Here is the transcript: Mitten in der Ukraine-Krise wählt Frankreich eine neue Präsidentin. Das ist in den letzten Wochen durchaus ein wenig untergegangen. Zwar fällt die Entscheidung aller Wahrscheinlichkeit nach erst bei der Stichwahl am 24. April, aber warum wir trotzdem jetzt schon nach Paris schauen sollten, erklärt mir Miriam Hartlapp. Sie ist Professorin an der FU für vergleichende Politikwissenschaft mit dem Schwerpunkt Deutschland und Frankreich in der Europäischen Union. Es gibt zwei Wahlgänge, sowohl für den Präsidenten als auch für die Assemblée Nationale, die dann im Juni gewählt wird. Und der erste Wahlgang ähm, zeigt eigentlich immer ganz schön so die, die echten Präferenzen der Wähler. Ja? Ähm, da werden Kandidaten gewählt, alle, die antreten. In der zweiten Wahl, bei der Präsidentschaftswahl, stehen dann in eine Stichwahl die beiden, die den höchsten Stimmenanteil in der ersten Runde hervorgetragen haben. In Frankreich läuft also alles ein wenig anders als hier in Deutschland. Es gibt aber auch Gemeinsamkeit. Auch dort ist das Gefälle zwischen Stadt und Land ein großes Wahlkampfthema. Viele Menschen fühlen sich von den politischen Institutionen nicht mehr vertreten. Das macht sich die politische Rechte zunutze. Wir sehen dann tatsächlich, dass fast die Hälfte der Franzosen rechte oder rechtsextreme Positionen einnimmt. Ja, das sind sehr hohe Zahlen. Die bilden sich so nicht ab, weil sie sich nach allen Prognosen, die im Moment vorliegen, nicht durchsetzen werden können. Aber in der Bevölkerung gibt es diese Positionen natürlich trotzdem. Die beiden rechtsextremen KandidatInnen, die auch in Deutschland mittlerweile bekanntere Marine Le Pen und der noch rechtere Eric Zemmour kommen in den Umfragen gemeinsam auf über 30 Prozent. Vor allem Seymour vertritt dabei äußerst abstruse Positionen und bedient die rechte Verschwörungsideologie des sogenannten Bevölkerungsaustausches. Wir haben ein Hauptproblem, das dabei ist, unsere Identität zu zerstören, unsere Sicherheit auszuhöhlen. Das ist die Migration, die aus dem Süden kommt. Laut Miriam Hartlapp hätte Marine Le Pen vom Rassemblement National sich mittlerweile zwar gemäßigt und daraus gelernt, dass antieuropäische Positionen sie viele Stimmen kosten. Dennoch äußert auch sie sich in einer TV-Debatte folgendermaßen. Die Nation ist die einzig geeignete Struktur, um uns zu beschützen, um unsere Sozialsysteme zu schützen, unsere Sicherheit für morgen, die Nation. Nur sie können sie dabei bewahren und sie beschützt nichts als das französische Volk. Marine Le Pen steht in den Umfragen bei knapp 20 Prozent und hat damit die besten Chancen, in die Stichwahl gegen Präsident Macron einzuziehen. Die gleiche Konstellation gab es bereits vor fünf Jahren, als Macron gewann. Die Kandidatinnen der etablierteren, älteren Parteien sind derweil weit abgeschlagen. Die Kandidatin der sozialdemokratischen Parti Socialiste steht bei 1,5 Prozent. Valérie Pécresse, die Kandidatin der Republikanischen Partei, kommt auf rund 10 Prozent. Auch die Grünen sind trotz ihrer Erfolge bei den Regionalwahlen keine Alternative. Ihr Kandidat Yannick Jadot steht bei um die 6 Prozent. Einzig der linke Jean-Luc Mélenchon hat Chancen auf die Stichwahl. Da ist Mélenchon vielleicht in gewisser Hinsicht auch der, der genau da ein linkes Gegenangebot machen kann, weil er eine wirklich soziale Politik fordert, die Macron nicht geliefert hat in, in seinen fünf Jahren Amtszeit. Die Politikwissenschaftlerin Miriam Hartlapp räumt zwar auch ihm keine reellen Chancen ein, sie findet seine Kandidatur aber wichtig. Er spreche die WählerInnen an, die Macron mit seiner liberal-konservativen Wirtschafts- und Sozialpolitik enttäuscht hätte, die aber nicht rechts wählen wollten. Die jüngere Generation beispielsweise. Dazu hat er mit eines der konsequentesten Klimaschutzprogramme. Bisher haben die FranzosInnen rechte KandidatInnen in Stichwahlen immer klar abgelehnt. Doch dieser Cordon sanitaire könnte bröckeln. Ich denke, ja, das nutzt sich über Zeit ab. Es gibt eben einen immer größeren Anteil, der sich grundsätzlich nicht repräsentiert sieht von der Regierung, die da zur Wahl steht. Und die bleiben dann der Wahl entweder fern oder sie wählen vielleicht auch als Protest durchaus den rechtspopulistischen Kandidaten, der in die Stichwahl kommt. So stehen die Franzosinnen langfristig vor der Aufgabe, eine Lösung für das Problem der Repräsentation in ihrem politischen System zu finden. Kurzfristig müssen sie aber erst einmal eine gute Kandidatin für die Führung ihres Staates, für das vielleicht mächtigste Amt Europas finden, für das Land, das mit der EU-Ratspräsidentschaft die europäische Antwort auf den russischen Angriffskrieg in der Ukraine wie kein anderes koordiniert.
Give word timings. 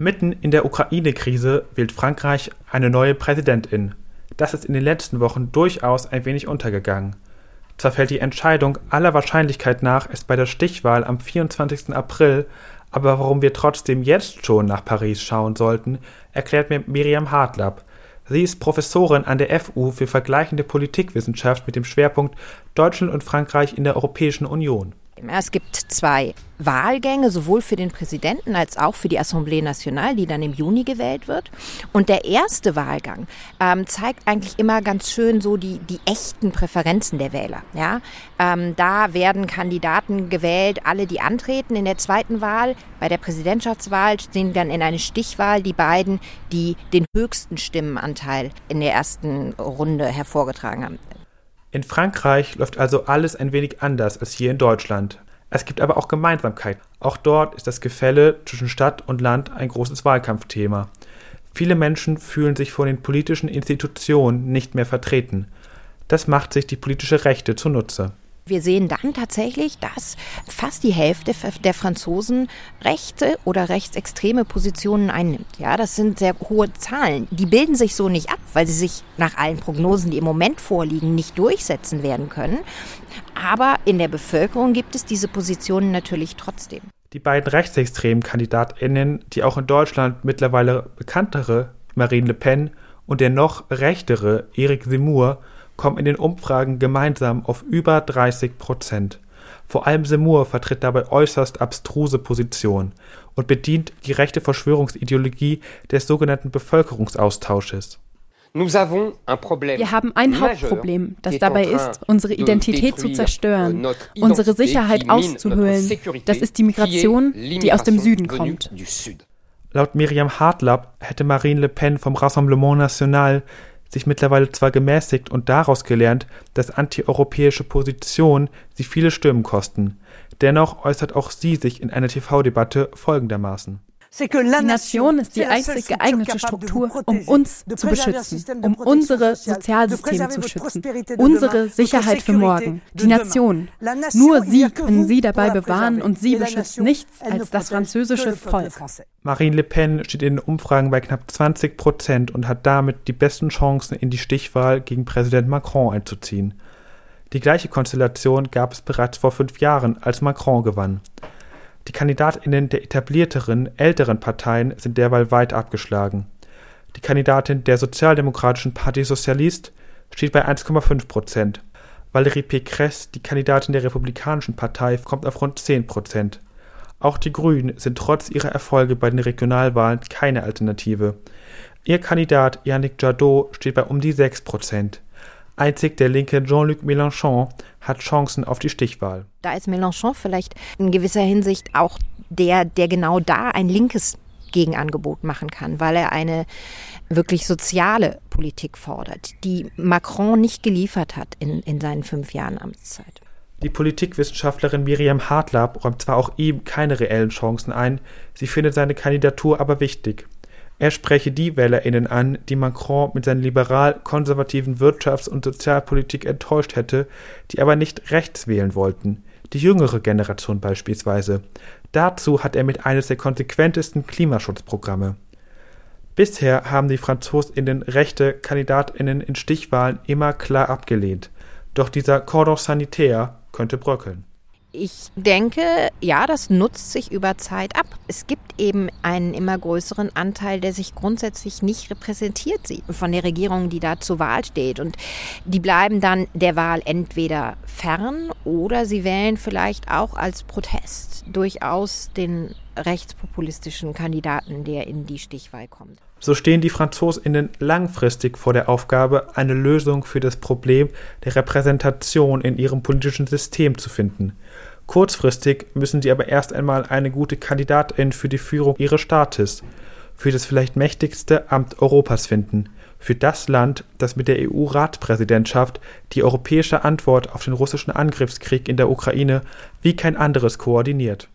Mitten 0.00 0.30
in 0.30 0.52
der 0.52 0.64
Ukraine-Krise 0.64 1.64
wählt 1.74 1.90
Frankreich 1.90 2.52
eine 2.70 2.88
neue 2.88 3.16
Präsidentin. 3.16 3.96
Das 4.36 4.54
ist 4.54 4.64
in 4.64 4.74
den 4.74 4.84
letzten 4.84 5.18
Wochen 5.18 5.50
durchaus 5.50 6.06
ein 6.06 6.24
wenig 6.24 6.46
untergegangen. 6.46 7.16
Zwar 7.78 7.90
fällt 7.90 8.10
die 8.10 8.20
Entscheidung 8.20 8.78
aller 8.90 9.12
Wahrscheinlichkeit 9.12 9.82
nach 9.82 10.08
erst 10.08 10.28
bei 10.28 10.36
der 10.36 10.46
Stichwahl 10.46 11.02
am 11.02 11.18
24. 11.18 11.96
April, 11.96 12.46
aber 12.92 13.18
warum 13.18 13.42
wir 13.42 13.52
trotzdem 13.52 14.04
jetzt 14.04 14.46
schon 14.46 14.66
nach 14.66 14.84
Paris 14.84 15.20
schauen 15.20 15.56
sollten, 15.56 15.98
erklärt 16.30 16.70
mir 16.70 16.84
Miriam 16.86 17.32
Hartlapp. 17.32 17.84
Sie 18.28 18.44
ist 18.44 18.60
Professorin 18.60 19.24
an 19.24 19.38
der 19.38 19.58
FU 19.58 19.90
für 19.90 20.06
vergleichende 20.06 20.62
Politikwissenschaft 20.62 21.66
mit 21.66 21.74
dem 21.74 21.84
Schwerpunkt 21.84 22.36
Deutschland 22.76 23.12
und 23.12 23.24
Frankreich 23.24 23.76
in 23.76 23.82
der 23.82 23.96
Europäischen 23.96 24.46
Union. 24.46 24.94
Es 25.28 25.50
gibt 25.50 25.74
zwei 25.74 26.34
Wahlgänge, 26.58 27.30
sowohl 27.30 27.62
für 27.62 27.76
den 27.76 27.90
Präsidenten 27.90 28.56
als 28.56 28.76
auch 28.76 28.94
für 28.94 29.08
die 29.08 29.20
Assemblée 29.20 29.62
Nationale, 29.62 30.16
die 30.16 30.26
dann 30.26 30.42
im 30.42 30.52
Juni 30.52 30.84
gewählt 30.84 31.28
wird. 31.28 31.50
Und 31.92 32.08
der 32.08 32.24
erste 32.24 32.74
Wahlgang 32.74 33.26
ähm, 33.60 33.86
zeigt 33.86 34.26
eigentlich 34.26 34.58
immer 34.58 34.82
ganz 34.82 35.10
schön 35.10 35.40
so 35.40 35.56
die, 35.56 35.78
die 35.78 36.00
echten 36.04 36.50
Präferenzen 36.50 37.18
der 37.18 37.32
Wähler. 37.32 37.62
Ja? 37.74 38.00
Ähm, 38.38 38.74
da 38.76 39.14
werden 39.14 39.46
Kandidaten 39.46 40.30
gewählt, 40.30 40.80
alle, 40.84 41.06
die 41.06 41.20
antreten. 41.20 41.76
In 41.76 41.84
der 41.84 41.98
zweiten 41.98 42.40
Wahl, 42.40 42.74
bei 42.98 43.08
der 43.08 43.18
Präsidentschaftswahl, 43.18 44.18
stehen 44.18 44.52
dann 44.52 44.70
in 44.70 44.82
eine 44.82 44.98
Stichwahl 44.98 45.62
die 45.62 45.72
beiden, 45.72 46.20
die 46.52 46.76
den 46.92 47.04
höchsten 47.16 47.56
Stimmenanteil 47.56 48.50
in 48.68 48.80
der 48.80 48.92
ersten 48.92 49.52
Runde 49.52 50.06
hervorgetragen 50.06 50.84
haben. 50.84 50.98
In 51.78 51.84
Frankreich 51.84 52.56
läuft 52.56 52.76
also 52.76 53.04
alles 53.04 53.36
ein 53.36 53.52
wenig 53.52 53.82
anders 53.82 54.18
als 54.18 54.32
hier 54.32 54.50
in 54.50 54.58
Deutschland. 54.58 55.20
Es 55.48 55.64
gibt 55.64 55.80
aber 55.80 55.96
auch 55.96 56.08
Gemeinsamkeit. 56.08 56.78
Auch 56.98 57.16
dort 57.16 57.54
ist 57.54 57.68
das 57.68 57.80
Gefälle 57.80 58.40
zwischen 58.46 58.68
Stadt 58.68 59.04
und 59.06 59.20
Land 59.20 59.52
ein 59.52 59.68
großes 59.68 60.04
Wahlkampfthema. 60.04 60.88
Viele 61.54 61.76
Menschen 61.76 62.18
fühlen 62.18 62.56
sich 62.56 62.72
von 62.72 62.88
den 62.88 63.00
politischen 63.00 63.48
Institutionen 63.48 64.50
nicht 64.50 64.74
mehr 64.74 64.86
vertreten. 64.86 65.46
Das 66.08 66.26
macht 66.26 66.52
sich 66.52 66.66
die 66.66 66.74
politische 66.74 67.24
Rechte 67.24 67.54
zunutze. 67.54 68.10
Wir 68.48 68.62
sehen 68.62 68.88
dann 68.88 69.12
tatsächlich, 69.14 69.78
dass 69.78 70.16
fast 70.46 70.82
die 70.82 70.92
Hälfte 70.92 71.34
der 71.62 71.74
Franzosen 71.74 72.48
rechte 72.82 73.38
oder 73.44 73.68
rechtsextreme 73.68 74.44
Positionen 74.44 75.10
einnimmt. 75.10 75.58
Ja, 75.58 75.76
das 75.76 75.96
sind 75.96 76.18
sehr 76.18 76.34
hohe 76.48 76.72
Zahlen. 76.72 77.28
Die 77.30 77.46
bilden 77.46 77.74
sich 77.74 77.94
so 77.94 78.08
nicht 78.08 78.30
ab, 78.30 78.38
weil 78.54 78.66
sie 78.66 78.72
sich 78.72 79.02
nach 79.16 79.36
allen 79.36 79.58
Prognosen, 79.58 80.10
die 80.10 80.18
im 80.18 80.24
Moment 80.24 80.60
vorliegen, 80.60 81.14
nicht 81.14 81.38
durchsetzen 81.38 82.02
werden 82.02 82.28
können. 82.28 82.58
Aber 83.34 83.76
in 83.84 83.98
der 83.98 84.08
Bevölkerung 84.08 84.72
gibt 84.72 84.94
es 84.94 85.04
diese 85.04 85.28
Positionen 85.28 85.90
natürlich 85.90 86.36
trotzdem. 86.36 86.80
Die 87.12 87.20
beiden 87.20 87.50
rechtsextremen 87.50 88.22
KandidatInnen, 88.22 89.24
die 89.32 89.42
auch 89.42 89.58
in 89.58 89.66
Deutschland 89.66 90.24
mittlerweile 90.24 90.90
bekanntere 90.96 91.70
Marine 91.94 92.28
Le 92.28 92.34
Pen 92.34 92.70
und 93.06 93.20
der 93.20 93.30
noch 93.30 93.70
rechtere 93.70 94.48
Eric 94.54 94.84
Zemmour 94.84 95.42
kommen 95.78 95.96
in 95.96 96.04
den 96.04 96.16
Umfragen 96.16 96.78
gemeinsam 96.78 97.46
auf 97.46 97.62
über 97.62 98.02
30 98.02 98.58
Prozent. 98.58 99.20
Vor 99.66 99.86
allem 99.86 100.04
Seymour 100.04 100.44
vertritt 100.44 100.82
dabei 100.82 101.10
äußerst 101.10 101.62
abstruse 101.62 102.18
Positionen 102.18 102.92
und 103.34 103.46
bedient 103.46 103.92
die 104.04 104.12
rechte 104.12 104.42
Verschwörungsideologie 104.42 105.60
des 105.90 106.06
sogenannten 106.06 106.50
Bevölkerungsaustausches. 106.50 107.98
Wir 108.54 109.90
haben 109.90 110.16
ein 110.16 110.40
Hauptproblem, 110.40 111.16
das 111.22 111.38
dabei 111.38 111.64
ist, 111.64 112.00
unsere 112.06 112.34
Identität 112.34 112.98
zu 112.98 113.12
zerstören, 113.12 113.86
unsere 114.18 114.54
Sicherheit 114.54 115.08
auszuhöhlen. 115.08 115.90
Das 116.24 116.38
ist 116.38 116.58
die 116.58 116.64
Migration, 116.64 117.32
die 117.34 117.72
aus 117.72 117.84
dem 117.84 117.98
Süden 117.98 118.26
kommt. 118.26 118.70
Laut 119.72 119.94
Miriam 119.94 120.40
Hartlapp 120.40 120.96
hätte 121.00 121.24
Marine 121.24 121.60
Le 121.60 121.68
Pen 121.68 121.98
vom 121.98 122.16
Rassemblement 122.16 122.78
National 122.78 123.42
sich 123.88 124.06
mittlerweile 124.06 124.50
zwar 124.52 124.70
gemäßigt 124.70 125.30
und 125.30 125.48
daraus 125.48 125.84
gelernt, 125.84 126.26
dass 126.54 126.70
antieuropäische 126.70 127.64
Positionen 127.64 128.50
sie 128.74 128.84
viele 128.84 129.10
Stimmen 129.10 129.42
kosten. 129.42 129.98
Dennoch 130.40 130.84
äußert 130.84 131.16
auch 131.16 131.30
sie 131.30 131.56
sich 131.56 131.82
in 131.82 131.90
einer 131.90 132.08
TV-Debatte 132.08 132.90
folgendermaßen. 132.94 133.80
Die 134.18 134.64
Nation 134.64 135.18
ist 135.18 135.36
die 135.36 135.44
einzig 135.44 135.86
geeignete 135.86 136.38
Struktur, 136.38 137.02
um 137.04 137.20
uns 137.28 137.64
zu 137.76 137.86
beschützen, 137.86 138.44
um 138.62 138.74
unsere 138.74 139.36
Sozialsysteme 139.36 140.28
zu 140.28 140.42
schützen, 140.42 140.82
unsere 141.18 141.68
Sicherheit 141.68 142.22
für 142.22 142.32
morgen, 142.32 142.80
die 142.94 143.06
Nation. 143.06 143.68
Nur 144.14 144.42
sie 144.42 144.70
können 144.70 145.06
sie 145.06 145.20
dabei 145.20 145.50
bewahren 145.50 146.00
und 146.00 146.18
sie 146.18 146.36
beschützt 146.36 146.80
nichts 146.80 147.20
als 147.22 147.50
das 147.50 147.68
französische 147.68 148.34
Volk. 148.34 148.72
Marine 149.22 149.56
Le 149.56 149.62
Pen 149.62 150.04
steht 150.04 150.22
in 150.22 150.36
den 150.36 150.38
Umfragen 150.38 150.90
bei 150.90 151.00
knapp 151.00 151.30
20 151.30 151.76
Prozent 151.76 152.30
und 152.30 152.48
hat 152.48 152.64
damit 152.66 153.08
die 153.08 153.12
besten 153.12 153.50
Chancen, 153.50 153.94
in 153.94 154.10
die 154.10 154.18
Stichwahl 154.18 154.80
gegen 154.80 155.04
Präsident 155.04 155.48
Macron 155.48 155.94
einzuziehen. 155.94 156.54
Die 157.34 157.40
gleiche 157.40 157.68
Konstellation 157.68 158.50
gab 158.50 158.72
es 158.72 158.80
bereits 158.80 159.18
vor 159.18 159.32
fünf 159.32 159.60
Jahren, 159.60 159.98
als 160.02 160.22
Macron 160.22 160.62
gewann. 160.62 161.00
Die 161.88 161.92
Kandidatinnen 161.92 162.68
der 162.68 162.84
etablierteren, 162.84 163.70
älteren 163.78 164.20
Parteien 164.20 164.74
sind 164.76 164.98
derweil 164.98 165.30
weit 165.30 165.54
abgeschlagen. 165.54 166.26
Die 166.96 167.00
Kandidatin 167.00 167.64
der 167.64 167.78
sozialdemokratischen 167.78 168.74
Parti 168.74 169.04
Socialiste 169.04 169.70
steht 170.14 170.32
bei 170.32 170.46
1,5 170.46 171.08
Prozent. 171.08 171.62
Valérie 172.12 172.42
Pécresse, 172.42 173.08
die 173.14 173.22
Kandidatin 173.22 173.72
der 173.72 173.84
Republikanischen 173.84 174.54
Partei, 174.54 174.98
kommt 174.98 175.24
auf 175.24 175.40
rund 175.40 175.58
10 175.58 175.86
Prozent. 175.86 176.40
Auch 177.00 177.16
die 177.16 177.32
Grünen 177.32 177.78
sind 177.78 177.96
trotz 177.96 178.28
ihrer 178.28 178.48
Erfolge 178.48 178.94
bei 178.94 179.08
den 179.08 179.20
Regionalwahlen 179.20 180.00
keine 180.10 180.42
Alternative. 180.42 181.14
Ihr 181.84 182.00
Kandidat 182.00 182.60
Yannick 182.64 183.00
Jadot 183.00 183.56
steht 183.56 183.76
bei 183.76 183.84
um 183.84 184.00
die 184.00 184.12
6 184.12 184.42
Prozent. 184.42 185.00
Einzig 185.58 185.96
der 185.96 186.08
linke 186.08 186.42
Jean-Luc 186.42 186.82
Mélenchon 186.82 187.48
hat 187.80 187.98
Chancen 187.98 188.44
auf 188.44 188.58
die 188.58 188.68
Stichwahl. 188.68 189.26
Da 189.42 189.54
ist 189.54 189.68
Mélenchon 189.68 190.14
vielleicht 190.14 190.54
in 190.78 190.90
gewisser 190.90 191.22
Hinsicht 191.22 191.70
auch 191.74 191.98
der, 192.30 192.64
der 192.64 192.88
genau 192.88 193.20
da 193.20 193.50
ein 193.50 193.68
linkes 193.68 194.18
Gegenangebot 194.52 195.24
machen 195.24 195.50
kann, 195.50 195.80
weil 195.80 195.96
er 195.96 196.12
eine 196.12 196.46
wirklich 197.08 197.46
soziale 197.46 198.18
Politik 198.30 198.78
fordert, 198.78 199.32
die 199.44 199.66
Macron 199.76 200.40
nicht 200.40 200.62
geliefert 200.62 201.16
hat 201.16 201.36
in, 201.38 201.60
in 201.60 201.80
seinen 201.80 202.02
fünf 202.02 202.32
Jahren 202.32 202.58
Amtszeit. 202.58 203.20
Die 203.62 203.70
Politikwissenschaftlerin 203.70 204.84
Miriam 204.84 205.28
Hartlapp 205.28 205.84
räumt 205.84 206.02
zwar 206.02 206.16
auch 206.16 206.30
ihm 206.36 206.64
keine 206.64 207.00
reellen 207.00 207.30
Chancen 207.30 207.72
ein, 207.72 208.00
sie 208.34 208.46
findet 208.46 208.74
seine 208.74 208.94
Kandidatur 208.94 209.60
aber 209.60 209.80
wichtig. 209.80 210.28
Er 210.80 210.92
spreche 210.92 211.32
die 211.32 211.56
WählerInnen 211.56 212.06
an, 212.06 212.38
die 212.48 212.54
Macron 212.54 213.10
mit 213.12 213.24
seiner 213.24 213.40
liberal-konservativen 213.40 214.76
Wirtschafts- 214.78 215.28
und 215.28 215.44
Sozialpolitik 215.44 216.24
enttäuscht 216.24 216.76
hätte, 216.76 217.08
die 217.50 217.60
aber 217.60 217.74
nicht 217.74 218.12
rechts 218.12 218.46
wählen 218.46 218.74
wollten. 218.74 219.24
Die 219.52 219.58
jüngere 219.58 219.98
Generation 219.98 220.60
beispielsweise. 220.60 221.42
Dazu 221.90 222.44
hat 222.44 222.54
er 222.54 222.64
mit 222.64 222.86
eines 222.86 223.08
der 223.08 223.16
konsequentesten 223.16 224.06
Klimaschutzprogramme. 224.06 225.16
Bisher 226.14 226.70
haben 226.70 226.88
die 226.88 226.98
FranzosInnen 226.98 227.82
rechte 227.82 228.34
KandidatInnen 228.34 229.20
in 229.20 229.34
Stichwahlen 229.34 229.98
immer 230.06 230.32
klar 230.32 230.68
abgelehnt. 230.68 231.30
Doch 231.74 231.88
dieser 231.88 232.20
Cordon 232.20 232.56
sanitaire 232.56 233.36
könnte 233.52 233.78
bröckeln. 233.78 234.24
Ich 234.80 235.10
denke, 235.16 235.90
ja, 236.00 236.26
das 236.28 236.50
nutzt 236.50 236.92
sich 236.92 237.10
über 237.10 237.36
Zeit 237.36 237.74
ab. 237.74 237.86
Es 238.06 238.28
gibt 238.28 238.60
eben 238.60 238.88
einen 239.02 239.34
immer 239.34 239.58
größeren 239.58 240.14
Anteil, 240.14 240.60
der 240.60 240.72
sich 240.72 240.94
grundsätzlich 240.94 241.62
nicht 241.62 241.90
repräsentiert 241.90 242.68
sieht 242.68 242.84
von 242.88 243.10
der 243.10 243.24
Regierung, 243.24 243.70
die 243.70 243.80
da 243.80 243.98
zur 243.98 244.20
Wahl 244.20 244.44
steht. 244.44 244.78
Und 244.78 244.96
die 245.44 245.58
bleiben 245.58 246.00
dann 246.00 246.28
der 246.32 246.54
Wahl 246.54 246.80
entweder 246.84 247.56
fern 247.66 248.30
oder 248.44 248.86
sie 248.86 249.02
wählen 249.02 249.36
vielleicht 249.36 249.90
auch 249.90 250.14
als 250.14 250.44
Protest 250.44 251.24
durchaus 251.26 252.10
den 252.16 252.54
rechtspopulistischen 252.86 253.94
Kandidaten, 253.94 254.64
der 254.64 254.86
in 254.86 255.06
die 255.06 255.18
Stichwahl 255.18 255.68
kommt. 255.68 255.98
So 256.20 256.34
stehen 256.34 256.60
die 256.60 256.70
Franzosinnen 256.70 257.50
langfristig 257.60 258.36
vor 258.38 258.52
der 258.52 258.68
Aufgabe, 258.68 259.36
eine 259.36 259.54
Lösung 259.54 260.04
für 260.04 260.20
das 260.20 260.36
Problem 260.36 260.88
der 261.24 261.36
Repräsentation 261.36 262.40
in 262.40 262.58
ihrem 262.58 262.82
politischen 262.82 263.26
System 263.26 263.78
zu 263.78 263.88
finden. 263.88 264.32
Kurzfristig 264.86 265.66
müssen 265.74 266.02
sie 266.02 266.10
aber 266.10 266.28
erst 266.28 266.52
einmal 266.52 266.86
eine 266.86 267.10
gute 267.10 267.36
Kandidatin 267.36 268.10
für 268.10 268.28
die 268.28 268.38
Führung 268.38 268.74
ihres 268.78 269.00
Staates, 269.00 269.62
für 270.16 270.32
das 270.32 270.44
vielleicht 270.44 270.76
mächtigste 270.76 271.52
Amt 271.52 271.80
Europas 271.80 272.26
finden, 272.26 272.70
für 272.98 273.14
das 273.14 273.48
Land, 273.48 273.84
das 273.98 274.16
mit 274.16 274.26
der 274.26 274.38
EU-Ratspräsidentschaft 274.50 275.80
die 276.12 276.24
europäische 276.24 276.84
Antwort 276.84 277.32
auf 277.32 277.44
den 277.44 277.52
russischen 277.52 277.92
Angriffskrieg 277.92 278.68
in 278.68 278.76
der 278.76 278.90
Ukraine 278.90 279.42
wie 279.82 279.94
kein 279.94 280.16
anderes 280.16 280.58
koordiniert. 280.58 281.28